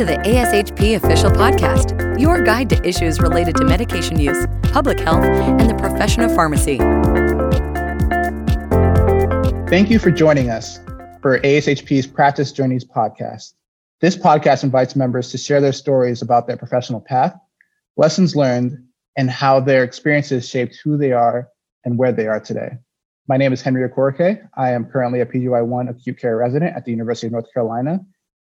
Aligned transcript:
to 0.00 0.06
the 0.06 0.16
ASHP 0.16 0.96
official 0.96 1.30
podcast, 1.30 2.18
your 2.18 2.40
guide 2.42 2.70
to 2.70 2.88
issues 2.88 3.20
related 3.20 3.54
to 3.56 3.66
medication 3.66 4.18
use, 4.18 4.46
public 4.72 4.98
health, 4.98 5.22
and 5.22 5.68
the 5.68 5.74
profession 5.74 6.22
of 6.22 6.34
pharmacy. 6.34 6.78
Thank 9.68 9.90
you 9.90 9.98
for 9.98 10.10
joining 10.10 10.48
us 10.48 10.78
for 11.20 11.38
ASHP's 11.40 12.06
Practice 12.06 12.50
Journeys 12.50 12.82
podcast. 12.82 13.52
This 14.00 14.16
podcast 14.16 14.64
invites 14.64 14.96
members 14.96 15.30
to 15.32 15.36
share 15.36 15.60
their 15.60 15.74
stories 15.74 16.22
about 16.22 16.46
their 16.46 16.56
professional 16.56 17.02
path, 17.02 17.34
lessons 17.98 18.34
learned, 18.34 18.82
and 19.18 19.30
how 19.30 19.60
their 19.60 19.84
experiences 19.84 20.48
shaped 20.48 20.78
who 20.82 20.96
they 20.96 21.12
are 21.12 21.50
and 21.84 21.98
where 21.98 22.12
they 22.12 22.26
are 22.26 22.40
today. 22.40 22.70
My 23.28 23.36
name 23.36 23.52
is 23.52 23.60
Henry 23.60 23.86
Okorike. 23.86 24.48
I 24.56 24.70
am 24.70 24.86
currently 24.86 25.20
a 25.20 25.26
PGY1 25.26 25.90
acute 25.90 26.18
care 26.18 26.38
resident 26.38 26.74
at 26.74 26.86
the 26.86 26.90
University 26.90 27.26
of 27.26 27.34
North 27.34 27.52
Carolina 27.52 28.00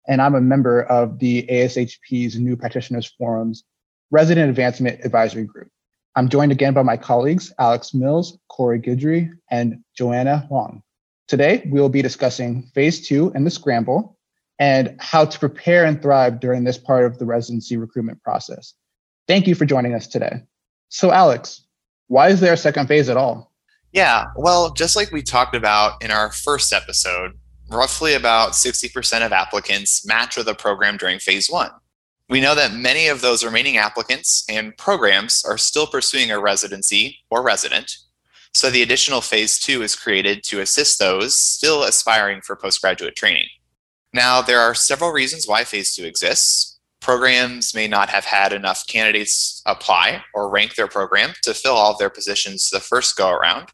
and 0.08 0.22
I'm 0.22 0.36
a 0.36 0.41
member 0.41 0.84
of 0.84 1.20
the 1.20 1.44
ASHP's 1.44 2.38
New 2.38 2.55
Practitioners 2.55 3.12
Forum's 3.20 3.64
Resident 4.09 4.50
Advancement 4.50 5.00
Advisory 5.04 5.46
Group. 5.46 5.70
I'm 6.16 6.28
joined 6.28 6.52
again 6.52 6.73
by 6.73 6.84
my 6.84 6.98
colleagues, 6.98 7.54
Alex 7.59 7.94
Mills, 7.94 8.38
Corey 8.50 8.80
Guidry, 8.80 9.32
and 9.50 9.84
Joanna 9.95 10.40
Huang. 10.50 10.84
Today, 11.28 11.64
we 11.72 11.80
will 11.80 11.90
be 11.90 12.02
discussing 12.02 12.64
phase 12.76 13.08
two 13.08 13.32
and 13.34 13.45
the 13.45 13.52
scramble 13.52 14.18
and 14.59 14.95
how 15.00 15.26
to 15.26 15.40
prepare 15.40 15.86
and 15.86 16.02
thrive 16.02 16.40
during 16.40 16.66
this 16.66 16.78
part 16.78 17.06
of 17.06 17.18
the 17.18 17.26
residency 17.26 17.78
recruitment 17.78 18.22
process. 18.22 18.73
Thank 19.28 19.48
you 19.48 19.56
for 19.56 19.66
joining 19.66 19.94
us 19.94 20.08
today. 20.08 20.44
So, 20.90 21.12
Alex, 21.12 21.66
why 22.08 22.28
is 22.28 22.42
there 22.42 22.54
a 22.54 22.58
second 22.58 22.88
phase 22.88 23.08
at 23.08 23.16
all? 23.16 23.52
Yeah, 23.94 24.26
well, 24.36 24.73
just 24.73 24.95
like 24.95 25.12
we 25.12 25.22
talked 25.22 25.56
about 25.56 26.04
in 26.04 26.12
our 26.12 26.31
first 26.31 26.73
episode, 26.73 27.40
roughly 27.71 28.13
about 28.13 28.52
60% 28.52 29.25
of 29.25 29.31
applicants 29.31 30.05
match 30.05 30.38
with 30.38 30.48
a 30.48 30.53
program 30.53 30.98
during 30.98 31.20
phase 31.20 31.49
one. 31.49 31.71
We 32.30 32.41
know 32.41 32.55
that 32.55 32.73
many 32.73 33.08
of 33.08 33.22
those 33.22 33.44
remaining 33.44 33.78
applicants 33.78 34.45
and 34.47 34.75
programs 34.78 35.44
are 35.45 35.58
still 35.58 35.88
pursuing 35.88 36.31
a 36.31 36.39
residency 36.39 37.17
or 37.30 37.41
resident. 37.41 37.97
So 38.53 38.69
the 38.69 38.81
additional 38.81 39.22
phase 39.22 39.59
two 39.59 39.81
is 39.81 39.95
created 39.95 40.44
to 40.44 40.61
assist 40.61 41.00
those 41.00 41.36
still 41.36 41.83
aspiring 41.83 42.41
for 42.41 42.55
postgraduate 42.55 43.16
training. 43.16 43.47
Now, 44.13 44.41
there 44.41 44.59
are 44.59 44.75
several 44.75 45.11
reasons 45.11 45.47
why 45.47 45.63
phase 45.63 45.95
two 45.95 46.06
exists. 46.06 46.80
Programs 47.00 47.73
may 47.73 47.88
not 47.88 48.09
have 48.09 48.25
had 48.25 48.53
enough 48.53 48.85
candidates 48.85 49.61
apply 49.66 50.23
or 50.33 50.50
rank 50.50 50.75
their 50.75 50.88
program 50.88 51.31
to 51.44 51.53
fill 51.53 51.73
all 51.73 51.94
of 51.94 51.97
their 51.97 52.09
positions 52.09 52.69
the 52.69 52.80
first 52.80 53.16
go 53.16 53.30
around. 53.30 53.69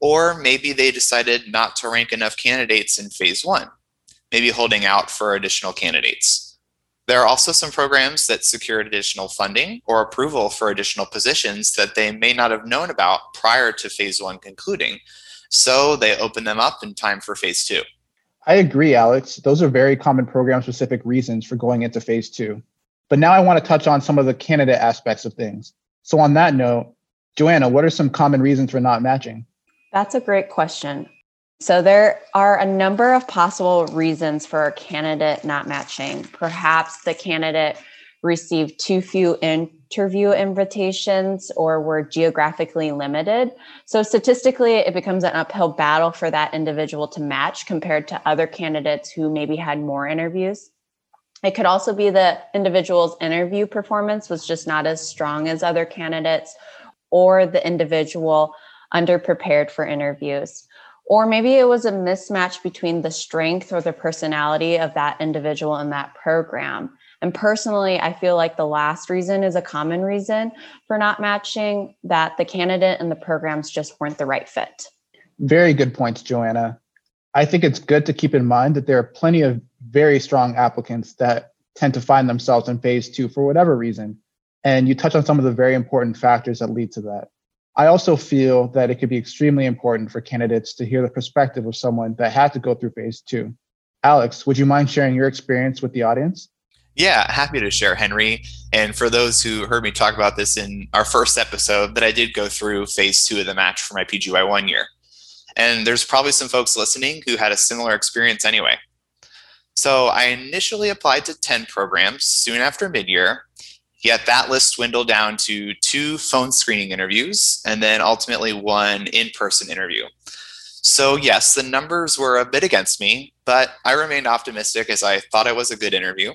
Or 0.00 0.38
maybe 0.38 0.72
they 0.72 0.90
decided 0.90 1.50
not 1.50 1.76
to 1.76 1.88
rank 1.88 2.12
enough 2.12 2.36
candidates 2.36 2.98
in 2.98 3.10
phase 3.10 3.44
one, 3.44 3.68
maybe 4.30 4.50
holding 4.50 4.84
out 4.84 5.10
for 5.10 5.34
additional 5.34 5.72
candidates. 5.72 6.48
There 7.08 7.20
are 7.20 7.26
also 7.26 7.52
some 7.52 7.70
programs 7.70 8.26
that 8.26 8.44
secured 8.44 8.86
additional 8.86 9.28
funding 9.28 9.80
or 9.86 10.02
approval 10.02 10.50
for 10.50 10.68
additional 10.68 11.06
positions 11.06 11.72
that 11.72 11.94
they 11.94 12.12
may 12.12 12.34
not 12.34 12.50
have 12.50 12.66
known 12.66 12.90
about 12.90 13.32
prior 13.32 13.72
to 13.72 13.88
phase 13.88 14.20
one 14.22 14.38
concluding. 14.38 14.98
So 15.48 15.96
they 15.96 16.18
open 16.18 16.44
them 16.44 16.60
up 16.60 16.80
in 16.82 16.94
time 16.94 17.20
for 17.20 17.34
phase 17.34 17.64
two. 17.64 17.80
I 18.46 18.54
agree, 18.54 18.94
Alex. 18.94 19.36
Those 19.36 19.62
are 19.62 19.68
very 19.68 19.96
common 19.96 20.26
program 20.26 20.60
specific 20.62 21.00
reasons 21.04 21.46
for 21.46 21.56
going 21.56 21.82
into 21.82 22.00
phase 22.00 22.28
two. 22.28 22.62
But 23.08 23.18
now 23.18 23.32
I 23.32 23.40
want 23.40 23.58
to 23.58 23.66
touch 23.66 23.86
on 23.86 24.02
some 24.02 24.18
of 24.18 24.26
the 24.26 24.34
candidate 24.34 24.76
aspects 24.76 25.24
of 25.24 25.32
things. 25.32 25.72
So, 26.02 26.18
on 26.18 26.34
that 26.34 26.54
note, 26.54 26.94
Joanna, 27.36 27.68
what 27.68 27.84
are 27.84 27.90
some 27.90 28.10
common 28.10 28.42
reasons 28.42 28.70
for 28.70 28.80
not 28.80 29.02
matching? 29.02 29.46
That's 29.98 30.14
a 30.14 30.20
great 30.20 30.48
question. 30.48 31.08
So, 31.60 31.82
there 31.82 32.20
are 32.32 32.56
a 32.56 32.64
number 32.64 33.14
of 33.14 33.26
possible 33.26 33.84
reasons 33.86 34.46
for 34.46 34.64
a 34.64 34.70
candidate 34.70 35.44
not 35.44 35.66
matching. 35.66 36.22
Perhaps 36.22 37.02
the 37.02 37.14
candidate 37.14 37.76
received 38.22 38.78
too 38.78 39.00
few 39.00 39.36
interview 39.42 40.30
invitations 40.30 41.50
or 41.56 41.82
were 41.82 42.04
geographically 42.04 42.92
limited. 42.92 43.50
So, 43.86 44.04
statistically, 44.04 44.74
it 44.74 44.94
becomes 44.94 45.24
an 45.24 45.32
uphill 45.32 45.70
battle 45.70 46.12
for 46.12 46.30
that 46.30 46.54
individual 46.54 47.08
to 47.08 47.20
match 47.20 47.66
compared 47.66 48.06
to 48.06 48.22
other 48.24 48.46
candidates 48.46 49.10
who 49.10 49.28
maybe 49.28 49.56
had 49.56 49.80
more 49.80 50.06
interviews. 50.06 50.70
It 51.42 51.56
could 51.56 51.66
also 51.66 51.92
be 51.92 52.10
the 52.10 52.38
individual's 52.54 53.16
interview 53.20 53.66
performance 53.66 54.30
was 54.30 54.46
just 54.46 54.68
not 54.68 54.86
as 54.86 55.00
strong 55.00 55.48
as 55.48 55.64
other 55.64 55.84
candidates, 55.84 56.54
or 57.10 57.46
the 57.46 57.66
individual 57.66 58.54
underprepared 58.92 59.70
for 59.70 59.86
interviews. 59.86 60.66
Or 61.06 61.24
maybe 61.24 61.54
it 61.54 61.66
was 61.66 61.86
a 61.86 61.92
mismatch 61.92 62.62
between 62.62 63.00
the 63.00 63.10
strength 63.10 63.72
or 63.72 63.80
the 63.80 63.94
personality 63.94 64.78
of 64.78 64.92
that 64.94 65.18
individual 65.20 65.78
in 65.78 65.90
that 65.90 66.14
program. 66.14 66.90
And 67.22 67.34
personally, 67.34 67.98
I 67.98 68.12
feel 68.12 68.36
like 68.36 68.56
the 68.56 68.66
last 68.66 69.08
reason 69.08 69.42
is 69.42 69.56
a 69.56 69.62
common 69.62 70.02
reason 70.02 70.52
for 70.86 70.98
not 70.98 71.18
matching 71.18 71.94
that 72.04 72.36
the 72.36 72.44
candidate 72.44 73.00
and 73.00 73.10
the 73.10 73.16
programs 73.16 73.70
just 73.70 73.98
weren't 73.98 74.18
the 74.18 74.26
right 74.26 74.48
fit. 74.48 74.88
Very 75.38 75.72
good 75.72 75.94
points, 75.94 76.22
Joanna. 76.22 76.78
I 77.34 77.44
think 77.44 77.64
it's 77.64 77.78
good 77.78 78.04
to 78.06 78.12
keep 78.12 78.34
in 78.34 78.44
mind 78.44 78.74
that 78.74 78.86
there 78.86 78.98
are 78.98 79.04
plenty 79.04 79.42
of 79.42 79.60
very 79.90 80.20
strong 80.20 80.56
applicants 80.56 81.14
that 81.14 81.52
tend 81.74 81.94
to 81.94 82.00
find 82.00 82.28
themselves 82.28 82.68
in 82.68 82.78
phase 82.80 83.08
two 83.08 83.28
for 83.28 83.46
whatever 83.46 83.76
reason. 83.76 84.18
And 84.64 84.88
you 84.88 84.94
touch 84.94 85.14
on 85.14 85.24
some 85.24 85.38
of 85.38 85.44
the 85.44 85.52
very 85.52 85.74
important 85.74 86.16
factors 86.16 86.58
that 86.58 86.70
lead 86.70 86.92
to 86.92 87.00
that. 87.02 87.28
I 87.78 87.86
also 87.86 88.16
feel 88.16 88.66
that 88.68 88.90
it 88.90 88.96
could 88.96 89.08
be 89.08 89.16
extremely 89.16 89.64
important 89.64 90.10
for 90.10 90.20
candidates 90.20 90.74
to 90.74 90.84
hear 90.84 91.00
the 91.00 91.08
perspective 91.08 91.64
of 91.64 91.76
someone 91.76 92.16
that 92.18 92.32
had 92.32 92.52
to 92.54 92.58
go 92.58 92.74
through 92.74 92.90
phase 92.90 93.20
two. 93.20 93.54
Alex, 94.02 94.46
would 94.46 94.58
you 94.58 94.66
mind 94.66 94.90
sharing 94.90 95.14
your 95.14 95.28
experience 95.28 95.80
with 95.80 95.92
the 95.92 96.02
audience? 96.02 96.48
Yeah, 96.96 97.30
happy 97.30 97.60
to 97.60 97.70
share, 97.70 97.94
Henry. 97.94 98.42
And 98.72 98.96
for 98.96 99.08
those 99.08 99.40
who 99.40 99.64
heard 99.66 99.84
me 99.84 99.92
talk 99.92 100.16
about 100.16 100.36
this 100.36 100.56
in 100.56 100.88
our 100.92 101.04
first 101.04 101.38
episode, 101.38 101.94
that 101.94 102.02
I 102.02 102.10
did 102.10 102.34
go 102.34 102.48
through 102.48 102.86
phase 102.86 103.24
two 103.24 103.38
of 103.38 103.46
the 103.46 103.54
match 103.54 103.80
for 103.82 103.94
my 103.94 104.02
PGY 104.02 104.48
one 104.48 104.66
year. 104.66 104.86
And 105.56 105.86
there's 105.86 106.04
probably 106.04 106.32
some 106.32 106.48
folks 106.48 106.76
listening 106.76 107.22
who 107.26 107.36
had 107.36 107.52
a 107.52 107.56
similar 107.56 107.94
experience 107.94 108.44
anyway. 108.44 108.76
So 109.76 110.06
I 110.06 110.24
initially 110.24 110.88
applied 110.88 111.24
to 111.26 111.40
10 111.40 111.66
programs 111.66 112.24
soon 112.24 112.60
after 112.60 112.88
mid 112.88 113.08
Yet 114.00 114.26
that 114.26 114.48
list 114.48 114.76
dwindled 114.76 115.08
down 115.08 115.36
to 115.38 115.74
two 115.74 116.18
phone 116.18 116.52
screening 116.52 116.90
interviews 116.90 117.60
and 117.66 117.82
then 117.82 118.00
ultimately 118.00 118.52
one 118.52 119.08
in 119.08 119.30
person 119.34 119.70
interview. 119.70 120.04
So, 120.82 121.16
yes, 121.16 121.54
the 121.54 121.64
numbers 121.64 122.18
were 122.18 122.38
a 122.38 122.46
bit 122.46 122.62
against 122.62 123.00
me, 123.00 123.32
but 123.44 123.70
I 123.84 123.92
remained 123.92 124.26
optimistic 124.26 124.88
as 124.88 125.02
I 125.02 125.18
thought 125.18 125.48
it 125.48 125.56
was 125.56 125.70
a 125.70 125.76
good 125.76 125.94
interview. 125.94 126.32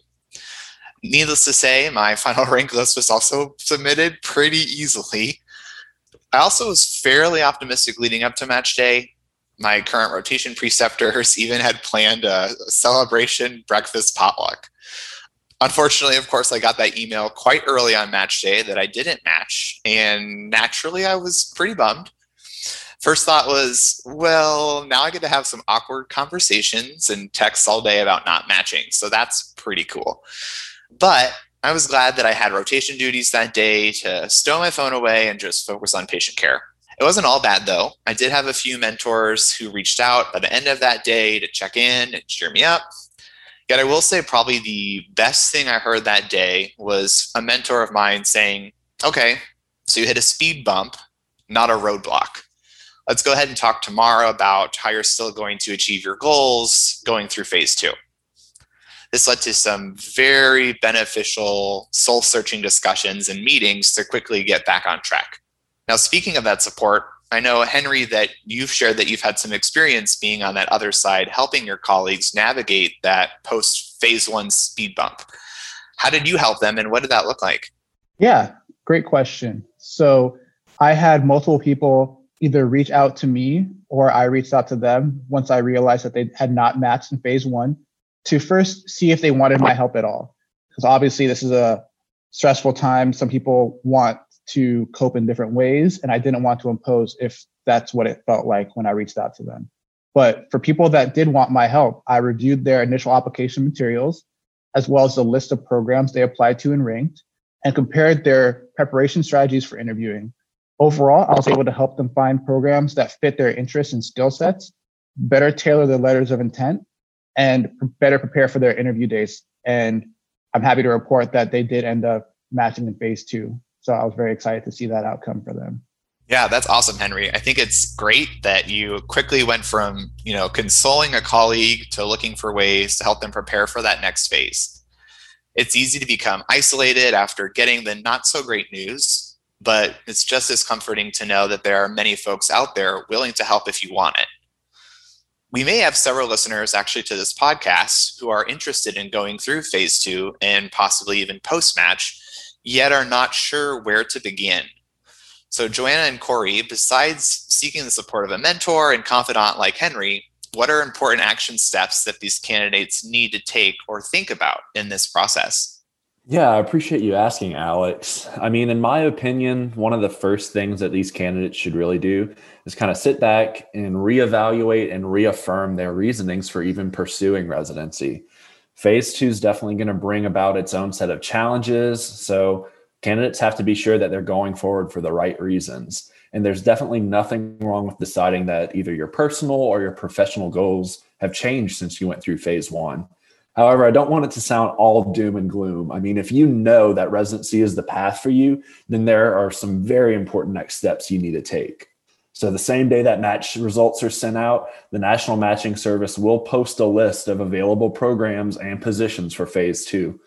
Needless 1.02 1.46
to 1.46 1.54
say, 1.54 1.90
my 1.90 2.16
final 2.18 2.46
rank 2.46 2.74
list 2.74 2.96
was 2.98 3.10
also 3.10 3.56
submitted 3.58 4.22
pretty 4.22 4.58
easily. 4.58 5.40
I 6.34 6.40
also 6.40 6.70
was 6.70 7.00
fairly 7.00 7.42
optimistic 7.42 8.00
leading 8.00 8.24
up 8.24 8.36
to 8.36 8.46
match 8.46 8.76
day. 8.76 9.12
My 9.60 9.82
current 9.82 10.12
rotation 10.12 10.56
preceptors 10.56 11.38
even 11.38 11.62
had 11.62 11.84
planned 11.84 12.26
a 12.26 12.50
celebration 12.68 13.64
breakfast 13.68 14.16
potluck. 14.16 14.68
Unfortunately, 15.62 16.18
of 16.18 16.30
course, 16.30 16.52
I 16.52 16.60
got 16.60 16.78
that 16.78 16.98
email 16.98 17.30
quite 17.30 17.64
early 17.68 17.96
on 17.96 18.12
match 18.12 18.42
day 18.42 18.62
that 18.64 18.78
I 18.78 18.86
didn't 18.86 19.24
match. 19.24 19.80
And 19.86 20.50
naturally, 20.50 21.06
I 21.06 21.16
was 21.16 21.54
pretty 21.56 21.74
bummed. 21.74 22.12
First 23.00 23.26
thought 23.26 23.48
was, 23.48 24.02
well, 24.06 24.86
now 24.86 25.04
I 25.04 25.12
get 25.12 25.22
to 25.24 25.28
have 25.28 25.46
some 25.46 25.62
awkward 25.68 26.08
conversations 26.08 27.10
and 27.10 27.32
texts 27.34 27.68
all 27.68 27.82
day 27.82 28.00
about 28.00 28.26
not 28.26 28.48
matching. 28.48 28.84
So 28.92 29.10
that's 29.10 29.54
pretty 29.58 29.84
cool. 29.84 30.24
But 31.00 31.34
I 31.64 31.72
was 31.72 31.88
glad 31.88 32.16
that 32.16 32.26
I 32.26 32.34
had 32.34 32.54
rotation 32.54 32.98
duties 32.98 33.32
that 33.32 33.54
day 33.54 33.92
to 33.92 34.30
stow 34.30 34.60
my 34.60 34.70
phone 34.70 34.94
away 34.94 35.28
and 35.28 35.40
just 35.40 35.68
focus 35.68 35.94
on 35.94 36.08
patient 36.08 36.38
care. 36.38 36.62
It 37.00 37.04
wasn't 37.04 37.26
all 37.26 37.42
bad 37.42 37.66
though. 37.66 37.92
I 38.06 38.14
did 38.14 38.32
have 38.32 38.48
a 38.48 38.54
few 38.54 38.78
mentors 38.78 39.54
who 39.54 39.72
reached 39.72 40.00
out 40.00 40.32
by 40.32 40.40
the 40.40 40.54
end 40.54 40.68
of 40.68 40.80
that 40.80 41.04
day 41.04 41.40
to 41.40 41.48
check 41.48 41.76
in 41.76 42.14
and 42.14 42.28
cheer 42.28 42.52
me 42.52 42.64
up 42.64 42.84
Yet 43.70 43.80
I 43.80 43.84
will 43.84 44.02
say, 44.02 44.22
probably 44.22 44.60
the 44.60 45.06
best 45.16 45.52
thing 45.52 45.68
I 45.68 45.80
heard 45.80 46.04
that 46.06 46.30
day 46.30 46.74
was 46.78 47.32
a 47.36 47.42
mentor 47.42 47.82
of 47.82 47.94
mine 47.94 48.26
saying, 48.26 48.74
Okay, 49.06 49.38
so 49.88 50.00
you 50.00 50.08
hit 50.08 50.18
a 50.18 50.22
speed 50.22 50.64
bump, 50.64 50.96
not 51.50 51.70
a 51.70 51.74
roadblock. 51.74 52.44
Let's 53.08 53.22
go 53.22 53.34
ahead 53.34 53.50
and 53.50 53.58
talk 53.58 53.82
tomorrow 53.82 54.30
about 54.30 54.78
how 54.78 54.90
you're 54.90 55.04
still 55.04 55.32
going 55.32 55.58
to 55.60 55.74
achieve 55.74 56.06
your 56.06 56.16
goals 56.16 57.02
going 57.06 57.28
through 57.28 57.44
phase 57.46 57.76
two. 57.76 57.92
This 59.12 59.28
led 59.28 59.42
to 59.42 59.54
some 59.54 59.96
very 59.98 60.74
beneficial 60.82 61.90
soul 61.92 62.22
searching 62.22 62.62
discussions 62.62 63.30
and 63.30 63.44
meetings 63.44 63.94
to 63.94 64.06
quickly 64.06 64.44
get 64.44 64.66
back 64.66 64.86
on 64.88 65.02
track. 65.04 65.40
Now, 65.88 65.98
speaking 65.98 66.38
of 66.38 66.44
that 66.46 66.62
support, 66.62 67.04
I 67.34 67.40
know, 67.40 67.64
Henry, 67.64 68.06
that 68.06 68.30
you've 68.46 68.70
shared 68.70 68.98
that 68.98 69.10
you've 69.10 69.22
had 69.22 69.40
some 69.40 69.52
experience 69.52 70.16
being 70.16 70.44
on 70.44 70.54
that 70.54 70.70
other 70.70 70.92
side, 70.92 71.30
helping 71.30 71.66
your 71.66 71.78
colleagues 71.78 72.36
navigate 72.36 72.94
that 73.02 73.44
post 73.44 74.00
phase 74.00 74.30
one 74.30 74.52
speed 74.52 74.94
bump. 74.94 75.24
How 75.98 76.12
did 76.12 76.28
you 76.28 76.38
help 76.38 76.60
them 76.60 76.78
and 76.78 76.92
what 76.92 77.02
did 77.02 77.10
that 77.10 77.26
look 77.26 77.42
like? 77.42 77.72
Yeah, 78.20 78.54
great 78.86 79.06
question. 79.06 79.66
So 79.78 80.38
I 80.80 80.94
had 80.94 81.26
multiple 81.26 81.60
people 81.60 82.22
either 82.40 82.68
reach 82.68 82.92
out 82.92 83.16
to 83.18 83.28
me 83.28 83.68
or 83.90 84.12
I 84.12 84.26
reached 84.26 84.54
out 84.54 84.68
to 84.68 84.76
them 84.76 85.22
once 85.28 85.50
I 85.50 85.58
realized 85.58 86.06
that 86.06 86.14
they 86.14 86.30
had 86.36 86.54
not 86.54 86.80
matched 86.80 87.12
in 87.12 87.18
phase 87.20 87.46
one 87.48 87.78
to 88.26 88.38
first 88.38 88.90
see 88.90 89.12
if 89.12 89.22
they 89.22 89.32
wanted 89.32 89.60
my 89.60 89.74
help 89.74 89.96
at 89.96 90.06
all. 90.06 90.36
because 90.70 90.86
obviously 90.86 91.26
this 91.26 91.42
is 91.42 91.52
a 91.52 91.84
stressful 92.32 92.74
time. 92.74 93.12
Some 93.12 93.30
people 93.30 93.80
want 93.84 94.20
to 94.48 94.88
cope 94.88 95.16
in 95.16 95.26
different 95.26 95.54
ways, 95.54 96.00
and 96.00 96.12
I 96.12 96.18
didn't 96.18 96.44
want 96.44 96.60
to 96.62 96.70
impose 96.70 97.16
if 97.20 97.46
that's 97.66 97.94
what 97.94 98.08
it 98.08 98.24
felt 98.26 98.46
like 98.46 98.76
when 98.76 98.86
I 98.86 98.92
reached 98.92 99.18
out 99.18 99.36
to 99.36 99.44
them. 99.44 99.70
But 100.14 100.48
for 100.52 100.60
people 100.60 100.90
that 100.90 101.14
did 101.14 101.28
want 101.28 101.52
my 101.52 101.68
help, 101.68 102.04
I 102.08 102.18
reviewed 102.18 102.66
their 102.66 102.84
initial 102.84 103.16
application 103.16 103.64
materials, 103.64 104.24
as 104.76 104.88
well 104.88 105.06
as 105.06 105.16
the 105.16 105.24
list 105.24 105.52
of 105.52 105.66
programs 105.66 106.14
they 106.14 106.22
applied 106.22 106.60
to 106.60 106.74
and 106.74 106.86
ranked, 106.86 107.24
and 107.66 107.74
compared 107.74 108.24
their 108.24 108.66
preparation 108.76 109.24
strategies 109.24 109.66
for 109.66 109.78
interviewing. 109.78 110.34
Overall, 110.80 111.26
I 111.30 111.34
was 111.34 111.48
able 111.48 111.66
to 111.66 111.72
help 111.72 111.98
them 111.98 112.10
find 112.10 112.46
programs 112.46 112.96
that 112.96 113.16
fit 113.22 113.38
their 113.38 113.54
interests 113.54 113.94
and 113.94 114.04
skill 114.04 114.32
sets, 114.32 114.74
better 115.16 115.52
tailor 115.52 115.86
their 115.86 115.98
letters 115.98 116.32
of 116.32 116.42
intent, 116.42 116.86
and 117.38 117.72
better 118.00 118.20
prepare 118.20 118.48
for 118.48 118.60
their 118.60 118.76
interview 118.76 119.08
days. 119.08 119.44
And 119.66 120.08
I'm 120.54 120.62
happy 120.62 120.84
to 120.84 120.90
report 120.90 121.32
that 121.34 121.52
they 121.52 121.64
did 121.64 121.84
end 121.84 122.06
up 122.06 122.36
matching 122.52 122.88
in 122.88 122.96
phase 122.96 123.24
two. 123.24 123.60
So 123.84 123.94
I 123.94 124.04
was 124.04 124.14
very 124.16 124.32
excited 124.32 124.64
to 124.64 124.72
see 124.72 124.88
that 124.88 125.06
outcome 125.06 125.42
for 125.42 125.54
them. 125.54 125.82
Yeah, 126.30 126.48
that's 126.48 126.70
awesome, 126.70 126.98
Henry. 126.98 127.34
I 127.34 127.40
think 127.40 127.58
it's 127.58 127.94
great 127.96 128.30
that 128.44 128.70
you 128.70 129.02
quickly 129.10 129.44
went 129.44 129.66
from, 129.66 130.12
you 130.24 130.34
know, 130.34 130.48
consoling 130.48 131.14
a 131.14 131.22
colleague 131.22 131.90
to 131.92 132.06
looking 132.06 132.36
for 132.36 132.54
ways 132.54 132.98
to 132.98 133.04
help 133.04 133.20
them 133.20 133.32
prepare 133.32 133.68
for 133.68 133.82
that 133.82 134.02
next 134.02 134.30
phase. 134.30 134.84
It's 135.54 135.76
easy 135.76 136.00
to 136.00 136.08
become 136.08 136.44
isolated 136.50 137.14
after 137.14 137.50
getting 137.50 137.84
the 137.84 137.96
not 137.96 138.26
so 138.26 138.42
great 138.42 138.72
news, 138.72 139.38
but 139.62 139.98
it's 140.08 140.24
just 140.24 140.50
as 140.50 140.64
comforting 140.64 141.12
to 141.12 141.26
know 141.26 141.48
that 141.50 141.64
there 141.64 141.84
are 141.84 141.90
many 141.90 142.16
folks 142.16 142.50
out 142.50 142.74
there 142.74 143.04
willing 143.10 143.34
to 143.34 143.44
help 143.44 143.68
if 143.68 143.84
you 143.84 143.94
want 143.94 144.18
it. 144.18 144.28
We 145.52 145.66
may 145.66 145.80
have 145.80 145.98
several 145.98 146.30
listeners 146.30 146.74
actually 146.74 147.04
to 147.04 147.16
this 147.16 147.34
podcast 147.34 148.20
who 148.20 148.30
are 148.30 148.46
interested 148.46 148.96
in 148.96 149.12
going 149.12 149.38
through 149.38 149.64
phase 149.64 150.00
two 150.00 150.36
and 150.42 150.72
possibly 150.72 151.20
even 151.20 151.42
post 151.42 151.76
match, 151.76 152.20
yet 152.64 152.92
are 152.92 153.06
not 153.06 153.34
sure 153.34 153.82
where 153.82 154.04
to 154.04 154.20
begin. 154.20 154.64
So, 155.50 155.68
Joanna 155.68 156.04
and 156.04 156.20
Corey, 156.20 156.62
besides 156.64 157.46
seeking 157.50 157.86
the 157.86 157.92
support 157.92 158.26
of 158.26 158.32
a 158.32 158.38
mentor 158.38 158.92
and 158.92 159.06
confidant 159.06 159.60
like 159.60 159.78
Henry, 159.78 160.26
what 160.54 160.70
are 160.70 160.82
important 160.82 161.22
action 161.22 161.58
steps 161.58 162.04
that 162.06 162.20
these 162.20 162.40
candidates 162.40 163.06
need 163.06 163.32
to 163.34 163.40
take 163.40 163.76
or 163.88 164.02
think 164.02 164.30
about 164.30 164.62
in 164.76 164.90
this 164.90 165.08
process? 165.08 165.82
Yeah, 166.26 166.50
I 166.50 166.60
appreciate 166.60 167.02
you 167.02 167.16
asking, 167.16 167.56
Alex. 167.56 168.30
I 168.38 168.48
mean, 168.48 168.70
in 168.70 168.80
my 168.80 169.00
opinion, 169.00 169.74
one 169.76 169.92
of 169.92 170.00
the 170.00 170.10
first 170.10 170.54
things 170.54 170.80
that 170.80 170.94
these 170.94 171.12
candidates 171.12 171.58
should 171.58 171.76
really 171.76 172.00
do 172.00 172.34
is 172.66 172.76
kind 172.76 172.90
of 172.90 172.96
sit 172.96 173.20
back 173.20 173.68
and 173.74 173.96
reevaluate 173.96 174.94
and 174.94 175.12
reaffirm 175.12 175.76
their 175.76 175.92
reasonings 175.92 176.48
for 176.48 176.64
even 176.64 176.92
pursuing 176.92 177.50
residency. 177.50 178.24
Phase 178.76 179.14
two 179.14 179.28
is 179.28 179.40
definitely 179.40 179.76
going 179.76 179.88
to 179.88 179.94
bring 179.94 180.26
about 180.26 180.58
its 180.58 180.74
own 180.74 180.92
set 180.92 181.10
of 181.10 181.22
challenges. 181.22 182.04
So, 182.04 182.68
Candidates 183.04 183.40
have 183.40 183.58
to 183.58 183.64
be 183.64 183.76
sure 183.76 183.98
that 183.98 184.12
they're 184.12 184.22
going 184.22 184.56
forward 184.56 184.92
for 184.92 185.02
the 185.02 185.12
right 185.12 185.40
reasons. 185.40 186.10
And 186.32 186.44
there's 186.44 186.64
definitely 186.64 187.02
nothing 187.02 187.60
wrong 187.60 187.86
with 187.86 187.98
deciding 187.98 188.46
that 188.46 188.74
either 188.78 188.94
your 188.94 189.08
personal 189.08 189.58
or 189.58 189.82
your 189.82 189.92
professional 189.92 190.50
goals 190.50 191.04
have 191.18 191.34
changed 191.34 191.76
since 191.76 192.00
you 192.00 192.08
went 192.08 192.24
through 192.24 192.38
phase 192.38 192.72
one. 192.72 193.06
However, 193.58 193.86
I 193.86 193.92
don't 193.92 194.10
want 194.10 194.24
it 194.26 194.32
to 194.32 194.42
sound 194.42 194.72
all 194.78 195.12
doom 195.14 195.36
and 195.36 195.50
gloom. 195.50 195.92
I 195.92 196.00
mean, 196.00 196.18
if 196.18 196.32
you 196.32 196.48
know 196.48 196.94
that 196.94 197.12
residency 197.12 197.62
is 197.62 197.76
the 197.76 197.84
path 197.84 198.22
for 198.22 198.30
you, 198.30 198.64
then 198.88 199.04
there 199.04 199.38
are 199.38 199.52
some 199.52 199.84
very 199.84 200.16
important 200.16 200.56
next 200.56 200.78
steps 200.78 201.12
you 201.12 201.20
need 201.20 201.34
to 201.34 201.42
take. 201.42 201.90
So, 202.36 202.50
the 202.50 202.60
same 202.60 202.90
day 202.90 203.04
that 203.04 203.22
match 203.22 203.56
results 203.56 204.02
are 204.02 204.10
sent 204.10 204.38
out, 204.38 204.70
the 204.90 204.98
National 204.98 205.38
Matching 205.38 205.76
Service 205.76 206.18
will 206.18 206.40
post 206.40 206.80
a 206.80 206.86
list 206.86 207.28
of 207.28 207.40
available 207.40 207.92
programs 207.92 208.58
and 208.58 208.82
positions 208.82 209.36
for 209.36 209.46
phase 209.46 209.86
two. 209.86 210.20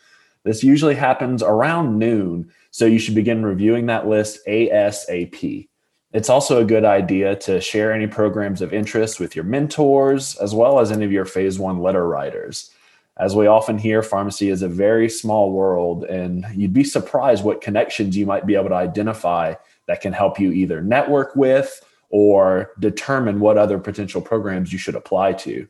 This 0.44 0.62
usually 0.62 0.94
happens 0.94 1.42
around 1.42 1.98
noon, 1.98 2.52
so 2.70 2.86
you 2.86 3.00
should 3.00 3.16
begin 3.16 3.44
reviewing 3.44 3.86
that 3.86 4.06
list 4.06 4.38
ASAP. 4.46 5.68
It's 6.12 6.30
also 6.30 6.60
a 6.60 6.64
good 6.64 6.84
idea 6.84 7.34
to 7.40 7.60
share 7.60 7.92
any 7.92 8.06
programs 8.06 8.62
of 8.62 8.72
interest 8.72 9.18
with 9.18 9.34
your 9.34 9.44
mentors, 9.44 10.36
as 10.36 10.54
well 10.54 10.78
as 10.78 10.92
any 10.92 11.04
of 11.04 11.10
your 11.10 11.24
phase 11.24 11.58
one 11.58 11.82
letter 11.82 12.06
writers. 12.06 12.70
As 13.18 13.34
we 13.34 13.48
often 13.48 13.78
hear, 13.78 14.02
pharmacy 14.02 14.50
is 14.50 14.62
a 14.62 14.68
very 14.68 15.08
small 15.08 15.50
world, 15.50 16.04
and 16.04 16.46
you'd 16.54 16.72
be 16.72 16.84
surprised 16.84 17.42
what 17.42 17.60
connections 17.60 18.16
you 18.16 18.26
might 18.26 18.46
be 18.46 18.54
able 18.54 18.68
to 18.68 18.74
identify 18.76 19.54
that 19.86 20.00
can 20.00 20.12
help 20.12 20.38
you 20.38 20.52
either 20.52 20.80
network 20.80 21.34
with 21.34 21.82
or 22.10 22.70
determine 22.78 23.40
what 23.40 23.58
other 23.58 23.78
potential 23.78 24.20
programs 24.20 24.72
you 24.72 24.78
should 24.78 24.94
apply 24.94 25.32
to 25.32 25.66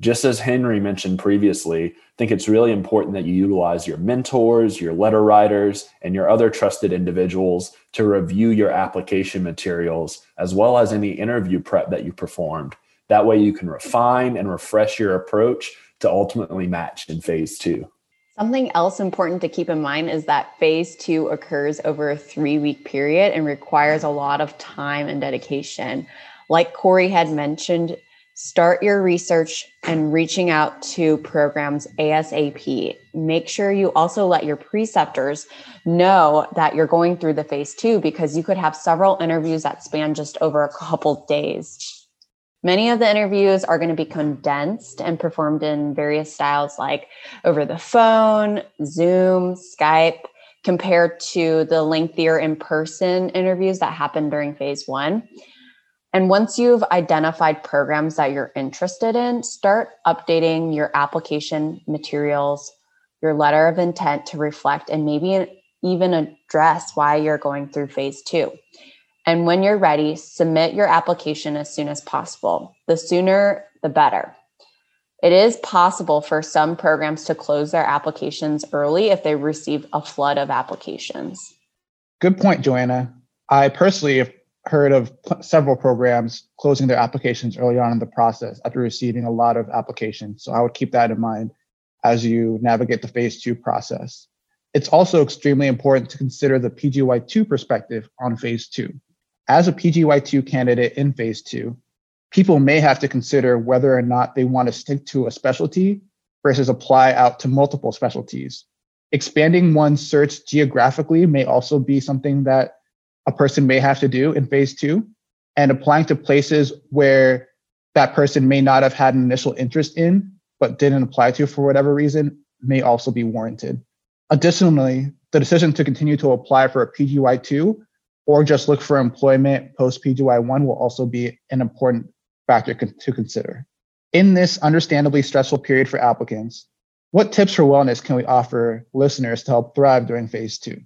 just 0.00 0.24
as 0.24 0.40
Henry 0.40 0.80
mentioned 0.80 1.18
previously, 1.18 1.84
I 1.84 1.92
think 2.16 2.30
it's 2.30 2.48
really 2.48 2.72
important 2.72 3.14
that 3.14 3.26
you 3.26 3.34
utilize 3.34 3.86
your 3.86 3.98
mentors, 3.98 4.80
your 4.80 4.94
letter 4.94 5.22
writers, 5.22 5.88
and 6.00 6.14
your 6.14 6.28
other 6.28 6.48
trusted 6.48 6.92
individuals 6.92 7.76
to 7.92 8.06
review 8.06 8.48
your 8.48 8.70
application 8.70 9.42
materials 9.42 10.24
as 10.38 10.54
well 10.54 10.78
as 10.78 10.92
any 10.92 11.10
interview 11.10 11.60
prep 11.60 11.90
that 11.90 12.04
you 12.04 12.12
performed. 12.12 12.76
That 13.08 13.26
way, 13.26 13.38
you 13.38 13.52
can 13.52 13.68
refine 13.68 14.36
and 14.36 14.50
refresh 14.50 14.98
your 14.98 15.14
approach 15.14 15.70
to 16.00 16.08
ultimately 16.08 16.66
match 16.66 17.08
in 17.10 17.20
phase 17.20 17.58
two. 17.58 17.90
Something 18.38 18.70
else 18.74 19.00
important 19.00 19.40
to 19.42 19.48
keep 19.48 19.68
in 19.68 19.82
mind 19.82 20.08
is 20.10 20.24
that 20.26 20.58
phase 20.58 20.96
two 20.96 21.28
occurs 21.28 21.80
over 21.84 22.10
a 22.10 22.16
three 22.16 22.58
week 22.58 22.84
period 22.84 23.32
and 23.32 23.44
requires 23.44 24.02
a 24.02 24.08
lot 24.08 24.40
of 24.40 24.56
time 24.58 25.08
and 25.08 25.20
dedication. 25.20 26.06
Like 26.48 26.72
Corey 26.72 27.08
had 27.08 27.30
mentioned, 27.30 27.96
Start 28.42 28.82
your 28.82 29.02
research 29.02 29.66
and 29.82 30.14
reaching 30.14 30.48
out 30.48 30.80
to 30.80 31.18
programs 31.18 31.86
ASAP. 31.98 32.96
Make 33.12 33.48
sure 33.50 33.70
you 33.70 33.92
also 33.92 34.26
let 34.26 34.44
your 34.44 34.56
preceptors 34.56 35.46
know 35.84 36.46
that 36.56 36.74
you're 36.74 36.86
going 36.86 37.18
through 37.18 37.34
the 37.34 37.44
phase 37.44 37.74
two 37.74 38.00
because 38.00 38.38
you 38.38 38.42
could 38.42 38.56
have 38.56 38.74
several 38.74 39.18
interviews 39.20 39.62
that 39.64 39.84
span 39.84 40.14
just 40.14 40.38
over 40.40 40.64
a 40.64 40.72
couple 40.72 41.26
days. 41.28 41.89
Many 42.62 42.90
of 42.90 42.98
the 42.98 43.10
interviews 43.10 43.64
are 43.64 43.78
going 43.78 43.88
to 43.88 43.94
be 43.94 44.04
condensed 44.04 45.00
and 45.00 45.18
performed 45.18 45.62
in 45.62 45.94
various 45.94 46.34
styles 46.34 46.78
like 46.78 47.06
over 47.44 47.64
the 47.64 47.78
phone, 47.78 48.62
Zoom, 48.84 49.54
Skype, 49.54 50.20
compared 50.62 51.18
to 51.20 51.64
the 51.64 51.82
lengthier 51.82 52.38
in 52.38 52.56
person 52.56 53.30
interviews 53.30 53.78
that 53.78 53.94
happen 53.94 54.28
during 54.28 54.54
phase 54.54 54.86
one. 54.86 55.26
And 56.12 56.28
once 56.28 56.58
you've 56.58 56.82
identified 56.92 57.64
programs 57.64 58.16
that 58.16 58.32
you're 58.32 58.52
interested 58.54 59.16
in, 59.16 59.42
start 59.42 59.90
updating 60.06 60.74
your 60.74 60.90
application 60.92 61.80
materials, 61.86 62.70
your 63.22 63.32
letter 63.32 63.68
of 63.68 63.78
intent 63.78 64.26
to 64.26 64.36
reflect 64.36 64.90
and 64.90 65.06
maybe 65.06 65.46
even 65.82 66.12
address 66.12 66.92
why 66.94 67.16
you're 67.16 67.38
going 67.38 67.68
through 67.68 67.88
phase 67.88 68.22
two. 68.22 68.52
And 69.30 69.46
when 69.46 69.62
you're 69.62 69.78
ready, 69.78 70.16
submit 70.16 70.74
your 70.74 70.88
application 70.88 71.56
as 71.56 71.72
soon 71.72 71.86
as 71.86 72.00
possible. 72.00 72.74
The 72.88 72.96
sooner, 72.96 73.64
the 73.80 73.88
better. 73.88 74.34
It 75.22 75.30
is 75.30 75.54
possible 75.58 76.20
for 76.20 76.42
some 76.42 76.76
programs 76.76 77.26
to 77.26 77.36
close 77.36 77.70
their 77.70 77.84
applications 77.84 78.64
early 78.72 79.10
if 79.10 79.22
they 79.22 79.36
receive 79.36 79.86
a 79.92 80.02
flood 80.02 80.36
of 80.36 80.50
applications. 80.50 81.54
Good 82.20 82.38
point, 82.38 82.62
Joanna. 82.62 83.14
I 83.48 83.68
personally 83.68 84.18
have 84.18 84.32
heard 84.64 84.90
of 84.90 85.12
several 85.42 85.76
programs 85.76 86.48
closing 86.58 86.88
their 86.88 86.98
applications 86.98 87.56
early 87.56 87.78
on 87.78 87.92
in 87.92 88.00
the 88.00 88.06
process 88.06 88.60
after 88.64 88.80
receiving 88.80 89.22
a 89.22 89.30
lot 89.30 89.56
of 89.56 89.68
applications. 89.68 90.42
So 90.42 90.50
I 90.50 90.60
would 90.60 90.74
keep 90.74 90.90
that 90.90 91.12
in 91.12 91.20
mind 91.20 91.52
as 92.02 92.26
you 92.26 92.58
navigate 92.62 93.00
the 93.00 93.06
phase 93.06 93.40
two 93.40 93.54
process. 93.54 94.26
It's 94.74 94.88
also 94.88 95.22
extremely 95.22 95.68
important 95.68 96.10
to 96.10 96.18
consider 96.18 96.58
the 96.58 96.70
PGY2 96.70 97.48
perspective 97.48 98.10
on 98.18 98.36
phase 98.36 98.66
two. 98.66 98.92
As 99.50 99.66
a 99.66 99.72
PGY2 99.72 100.46
candidate 100.46 100.92
in 100.92 101.12
phase 101.12 101.42
two, 101.42 101.76
people 102.30 102.60
may 102.60 102.78
have 102.78 103.00
to 103.00 103.08
consider 103.08 103.58
whether 103.58 103.98
or 103.98 104.00
not 104.00 104.36
they 104.36 104.44
want 104.44 104.68
to 104.68 104.72
stick 104.72 105.04
to 105.06 105.26
a 105.26 105.32
specialty 105.32 106.02
versus 106.44 106.68
apply 106.68 107.14
out 107.14 107.40
to 107.40 107.48
multiple 107.48 107.90
specialties. 107.90 108.64
Expanding 109.10 109.74
one's 109.74 110.08
search 110.08 110.46
geographically 110.46 111.26
may 111.26 111.44
also 111.44 111.80
be 111.80 111.98
something 111.98 112.44
that 112.44 112.76
a 113.26 113.32
person 113.32 113.66
may 113.66 113.80
have 113.80 113.98
to 113.98 114.06
do 114.06 114.30
in 114.30 114.46
phase 114.46 114.76
two 114.76 115.04
and 115.56 115.72
applying 115.72 116.04
to 116.04 116.14
places 116.14 116.72
where 116.90 117.48
that 117.96 118.14
person 118.14 118.46
may 118.46 118.60
not 118.60 118.84
have 118.84 118.94
had 118.94 119.16
an 119.16 119.24
initial 119.24 119.52
interest 119.54 119.98
in 119.98 120.32
but 120.60 120.78
didn't 120.78 121.02
apply 121.02 121.32
to 121.32 121.48
for 121.48 121.66
whatever 121.66 121.92
reason 121.92 122.38
may 122.62 122.82
also 122.82 123.10
be 123.10 123.24
warranted. 123.24 123.82
Additionally, 124.30 125.12
the 125.32 125.40
decision 125.40 125.72
to 125.72 125.82
continue 125.82 126.16
to 126.18 126.30
apply 126.30 126.68
for 126.68 126.82
a 126.82 126.92
PGY2 126.92 127.84
or 128.26 128.44
just 128.44 128.68
look 128.68 128.80
for 128.80 128.98
employment 128.98 129.76
post 129.76 130.04
PGY1 130.04 130.64
will 130.64 130.76
also 130.76 131.06
be 131.06 131.38
an 131.50 131.60
important 131.60 132.12
factor 132.46 132.74
to 132.74 133.12
consider. 133.12 133.66
In 134.12 134.34
this 134.34 134.58
understandably 134.58 135.22
stressful 135.22 135.58
period 135.58 135.88
for 135.88 135.98
applicants, 135.98 136.66
what 137.12 137.32
tips 137.32 137.54
for 137.54 137.62
wellness 137.62 138.02
can 138.02 138.16
we 138.16 138.24
offer 138.24 138.86
listeners 138.92 139.42
to 139.44 139.50
help 139.50 139.74
thrive 139.74 140.06
during 140.06 140.28
phase 140.28 140.58
two? 140.58 140.80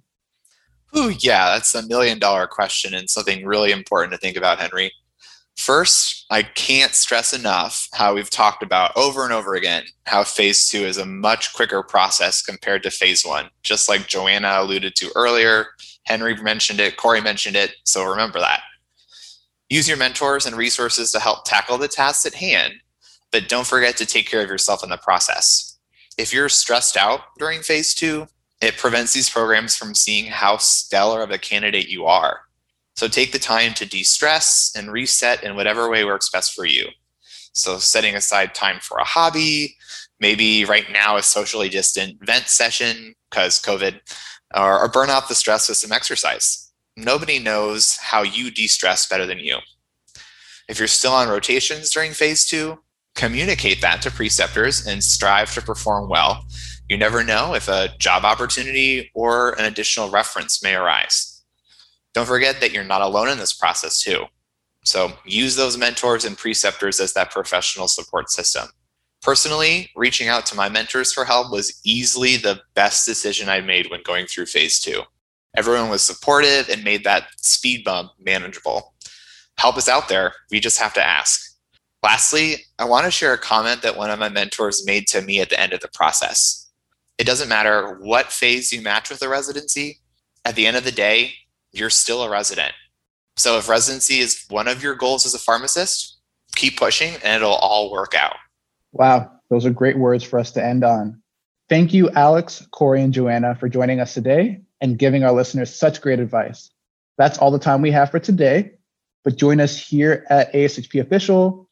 Ooh, 0.97 1.13
yeah, 1.19 1.53
that's 1.53 1.75
a 1.75 1.85
million 1.87 2.19
dollar 2.19 2.47
question 2.47 2.93
and 2.93 3.09
something 3.09 3.45
really 3.45 3.71
important 3.71 4.13
to 4.13 4.17
think 4.17 4.37
about, 4.37 4.59
Henry. 4.59 4.91
First, 5.57 6.25
I 6.29 6.43
can't 6.43 6.93
stress 6.93 7.33
enough 7.33 7.87
how 7.93 8.13
we've 8.13 8.29
talked 8.29 8.61
about 8.61 8.95
over 8.97 9.23
and 9.23 9.31
over 9.31 9.55
again 9.55 9.83
how 10.05 10.23
phase 10.23 10.67
two 10.67 10.85
is 10.85 10.97
a 10.97 11.05
much 11.05 11.53
quicker 11.53 11.81
process 11.81 12.41
compared 12.41 12.83
to 12.83 12.91
phase 12.91 13.25
one. 13.25 13.49
Just 13.63 13.87
like 13.87 14.07
Joanna 14.07 14.55
alluded 14.57 14.95
to 14.97 15.11
earlier, 15.15 15.67
Henry 16.05 16.35
mentioned 16.41 16.79
it, 16.79 16.97
Corey 16.97 17.21
mentioned 17.21 17.55
it, 17.55 17.75
so 17.83 18.03
remember 18.05 18.39
that. 18.39 18.61
Use 19.69 19.87
your 19.87 19.97
mentors 19.97 20.45
and 20.45 20.55
resources 20.55 21.11
to 21.11 21.19
help 21.19 21.45
tackle 21.45 21.77
the 21.77 21.87
tasks 21.87 22.25
at 22.25 22.35
hand, 22.35 22.73
but 23.31 23.49
don't 23.49 23.67
forget 23.67 23.97
to 23.97 24.05
take 24.05 24.29
care 24.29 24.41
of 24.41 24.49
yourself 24.49 24.83
in 24.83 24.89
the 24.89 24.97
process. 24.97 25.77
If 26.17 26.33
you're 26.33 26.49
stressed 26.49 26.95
out 26.95 27.21
during 27.39 27.61
phase 27.61 27.93
two, 27.93 28.27
it 28.61 28.77
prevents 28.77 29.13
these 29.13 29.29
programs 29.29 29.75
from 29.75 29.95
seeing 29.95 30.27
how 30.27 30.57
stellar 30.57 31.21
of 31.21 31.31
a 31.31 31.37
candidate 31.37 31.89
you 31.89 32.05
are. 32.05 32.41
So 32.95 33.07
take 33.07 33.31
the 33.31 33.39
time 33.39 33.73
to 33.73 33.85
de 33.85 34.03
stress 34.03 34.71
and 34.75 34.91
reset 34.91 35.43
in 35.43 35.55
whatever 35.55 35.89
way 35.89 36.05
works 36.05 36.29
best 36.29 36.53
for 36.53 36.65
you. 36.65 36.87
So, 37.53 37.77
setting 37.77 38.15
aside 38.15 38.53
time 38.53 38.79
for 38.81 38.97
a 38.97 39.05
hobby, 39.05 39.77
maybe 40.19 40.65
right 40.65 40.89
now 40.91 41.15
a 41.15 41.23
socially 41.23 41.69
distant 41.69 42.17
vent 42.25 42.47
session 42.47 43.15
because 43.29 43.61
COVID, 43.61 43.99
or, 44.55 44.79
or 44.79 44.87
burn 44.87 45.09
out 45.09 45.27
the 45.27 45.35
stress 45.35 45.69
with 45.69 45.77
some 45.77 45.91
exercise. 45.91 46.71
Nobody 46.97 47.39
knows 47.39 47.97
how 47.97 48.21
you 48.23 48.49
de 48.51 48.67
stress 48.67 49.07
better 49.07 49.25
than 49.25 49.39
you. 49.39 49.57
If 50.67 50.79
you're 50.79 50.87
still 50.87 51.11
on 51.11 51.29
rotations 51.29 51.91
during 51.91 52.13
phase 52.13 52.45
two, 52.45 52.79
communicate 53.15 53.81
that 53.81 54.01
to 54.01 54.11
preceptors 54.11 54.85
and 54.87 55.03
strive 55.03 55.53
to 55.53 55.61
perform 55.61 56.09
well. 56.09 56.45
You 56.89 56.97
never 56.97 57.23
know 57.23 57.53
if 57.53 57.67
a 57.67 57.89
job 57.97 58.25
opportunity 58.25 59.11
or 59.13 59.53
an 59.59 59.65
additional 59.65 60.09
reference 60.09 60.61
may 60.63 60.75
arise. 60.75 61.43
Don't 62.13 62.27
forget 62.27 62.61
that 62.61 62.71
you're 62.71 62.83
not 62.83 63.01
alone 63.01 63.29
in 63.29 63.37
this 63.37 63.53
process, 63.53 63.99
too. 63.99 64.25
So 64.83 65.11
use 65.25 65.55
those 65.55 65.77
mentors 65.77 66.25
and 66.25 66.37
preceptors 66.37 66.99
as 66.99 67.13
that 67.13 67.31
professional 67.31 67.87
support 67.87 68.29
system. 68.29 68.67
Personally, 69.25 69.89
reaching 69.95 70.27
out 70.27 70.45
to 70.45 70.55
my 70.55 70.69
mentors 70.69 71.11
for 71.11 71.25
help 71.25 71.51
was 71.51 71.81
easily 71.83 72.37
the 72.37 72.61
best 72.75 73.07
decision 73.07 73.49
I 73.49 73.59
made 73.59 73.89
when 73.89 74.03
going 74.03 74.27
through 74.27 74.45
phase 74.45 74.79
two. 74.79 75.01
Everyone 75.57 75.89
was 75.89 76.03
supportive 76.03 76.69
and 76.69 76.83
made 76.83 77.03
that 77.05 77.29
speed 77.37 77.83
bump 77.83 78.11
manageable. 78.23 78.93
Help 79.57 79.79
is 79.79 79.89
out 79.89 80.09
there, 80.09 80.33
we 80.51 80.59
just 80.59 80.77
have 80.77 80.93
to 80.93 81.03
ask. 81.03 81.57
Lastly, 82.03 82.57
I 82.77 82.85
want 82.85 83.05
to 83.05 83.11
share 83.11 83.33
a 83.33 83.37
comment 83.39 83.81
that 83.81 83.97
one 83.97 84.11
of 84.11 84.19
my 84.19 84.29
mentors 84.29 84.85
made 84.85 85.07
to 85.07 85.23
me 85.23 85.41
at 85.41 85.49
the 85.49 85.59
end 85.59 85.73
of 85.73 85.79
the 85.79 85.89
process. 85.91 86.69
It 87.17 87.25
doesn't 87.25 87.49
matter 87.49 87.97
what 88.01 88.31
phase 88.31 88.71
you 88.71 88.79
match 88.79 89.09
with 89.09 89.23
a 89.23 89.27
residency, 89.27 90.01
at 90.45 90.53
the 90.53 90.67
end 90.67 90.77
of 90.77 90.83
the 90.83 90.91
day, 90.91 91.33
you're 91.71 91.89
still 91.89 92.21
a 92.21 92.29
resident. 92.29 92.73
So 93.37 93.57
if 93.57 93.69
residency 93.69 94.19
is 94.19 94.45
one 94.49 94.67
of 94.67 94.83
your 94.83 94.93
goals 94.93 95.25
as 95.25 95.33
a 95.33 95.39
pharmacist, 95.39 96.19
keep 96.55 96.77
pushing 96.77 97.15
and 97.23 97.41
it'll 97.41 97.55
all 97.55 97.91
work 97.91 98.13
out. 98.13 98.35
Wow, 98.95 99.29
those 99.49 99.65
are 99.65 99.71
great 99.71 99.97
words 99.97 100.23
for 100.23 100.39
us 100.39 100.51
to 100.51 100.63
end 100.63 100.85
on. 100.85 101.21
Thank 101.67 101.93
you, 101.93 102.09
Alex, 102.11 102.65
Corey, 102.71 103.01
and 103.01 103.13
Joanna, 103.13 103.53
for 103.53 103.67
joining 103.67 103.99
us 103.99 104.13
today 104.13 104.61
and 104.79 104.97
giving 104.97 105.25
our 105.25 105.33
listeners 105.33 105.75
such 105.75 105.99
great 105.99 106.21
advice. 106.21 106.71
That's 107.17 107.37
all 107.37 107.51
the 107.51 107.59
time 107.59 107.81
we 107.81 107.91
have 107.91 108.09
for 108.09 108.19
today, 108.19 108.71
but 109.25 109.35
join 109.35 109.59
us 109.59 109.77
here 109.77 110.25
at 110.29 110.53
ASHP 110.53 111.01
Official 111.01 111.69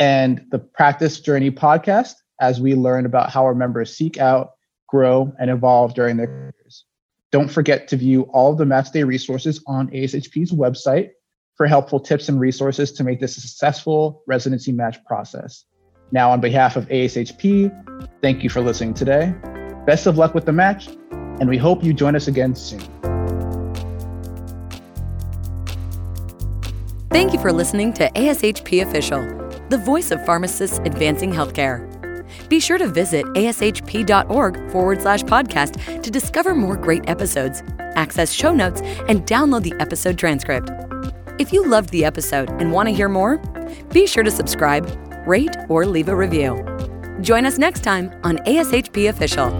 and 0.00 0.44
the 0.50 0.58
Practice 0.58 1.20
Journey 1.20 1.52
podcast 1.52 2.14
as 2.40 2.60
we 2.60 2.74
learn 2.74 3.06
about 3.06 3.30
how 3.30 3.44
our 3.44 3.54
members 3.54 3.96
seek 3.96 4.18
out, 4.18 4.54
grow, 4.88 5.32
and 5.38 5.50
evolve 5.50 5.94
during 5.94 6.16
their 6.16 6.26
careers. 6.26 6.86
Don't 7.30 7.52
forget 7.52 7.86
to 7.88 7.96
view 7.96 8.22
all 8.32 8.50
of 8.50 8.58
the 8.58 8.66
match 8.66 8.90
day 8.90 9.04
resources 9.04 9.62
on 9.68 9.90
ASHP's 9.90 10.50
website 10.50 11.10
for 11.54 11.68
helpful 11.68 12.00
tips 12.00 12.28
and 12.28 12.40
resources 12.40 12.90
to 12.94 13.04
make 13.04 13.20
this 13.20 13.36
a 13.36 13.40
successful 13.40 14.24
residency 14.26 14.72
match 14.72 14.96
process. 15.04 15.64
Now, 16.14 16.30
on 16.30 16.40
behalf 16.40 16.76
of 16.76 16.86
ASHP, 16.90 18.08
thank 18.22 18.44
you 18.44 18.48
for 18.48 18.60
listening 18.60 18.94
today. 18.94 19.34
Best 19.84 20.06
of 20.06 20.16
luck 20.16 20.32
with 20.32 20.44
the 20.46 20.52
match, 20.52 20.86
and 21.10 21.48
we 21.48 21.58
hope 21.58 21.82
you 21.82 21.92
join 21.92 22.14
us 22.14 22.28
again 22.28 22.54
soon. 22.54 22.78
Thank 27.10 27.32
you 27.32 27.40
for 27.40 27.52
listening 27.52 27.92
to 27.94 28.08
ASHP 28.12 28.86
Official, 28.86 29.22
the 29.70 29.78
voice 29.78 30.12
of 30.12 30.24
pharmacists 30.24 30.78
advancing 30.84 31.32
healthcare. 31.32 31.90
Be 32.48 32.60
sure 32.60 32.78
to 32.78 32.86
visit 32.86 33.24
ashp.org 33.34 34.70
forward 34.70 35.02
slash 35.02 35.24
podcast 35.24 36.00
to 36.00 36.10
discover 36.12 36.54
more 36.54 36.76
great 36.76 37.10
episodes, 37.10 37.64
access 37.96 38.32
show 38.32 38.54
notes, 38.54 38.82
and 39.08 39.26
download 39.26 39.64
the 39.64 39.74
episode 39.80 40.16
transcript. 40.16 40.70
If 41.40 41.52
you 41.52 41.66
loved 41.66 41.88
the 41.88 42.04
episode 42.04 42.50
and 42.60 42.70
want 42.70 42.88
to 42.88 42.94
hear 42.94 43.08
more, 43.08 43.38
be 43.92 44.06
sure 44.06 44.22
to 44.22 44.30
subscribe, 44.30 44.86
rate, 45.26 45.56
or 45.68 45.86
leave 45.86 46.08
a 46.08 46.16
review. 46.16 46.64
Join 47.20 47.46
us 47.46 47.58
next 47.58 47.82
time 47.82 48.12
on 48.24 48.38
ASHP 48.38 49.08
Official. 49.08 49.50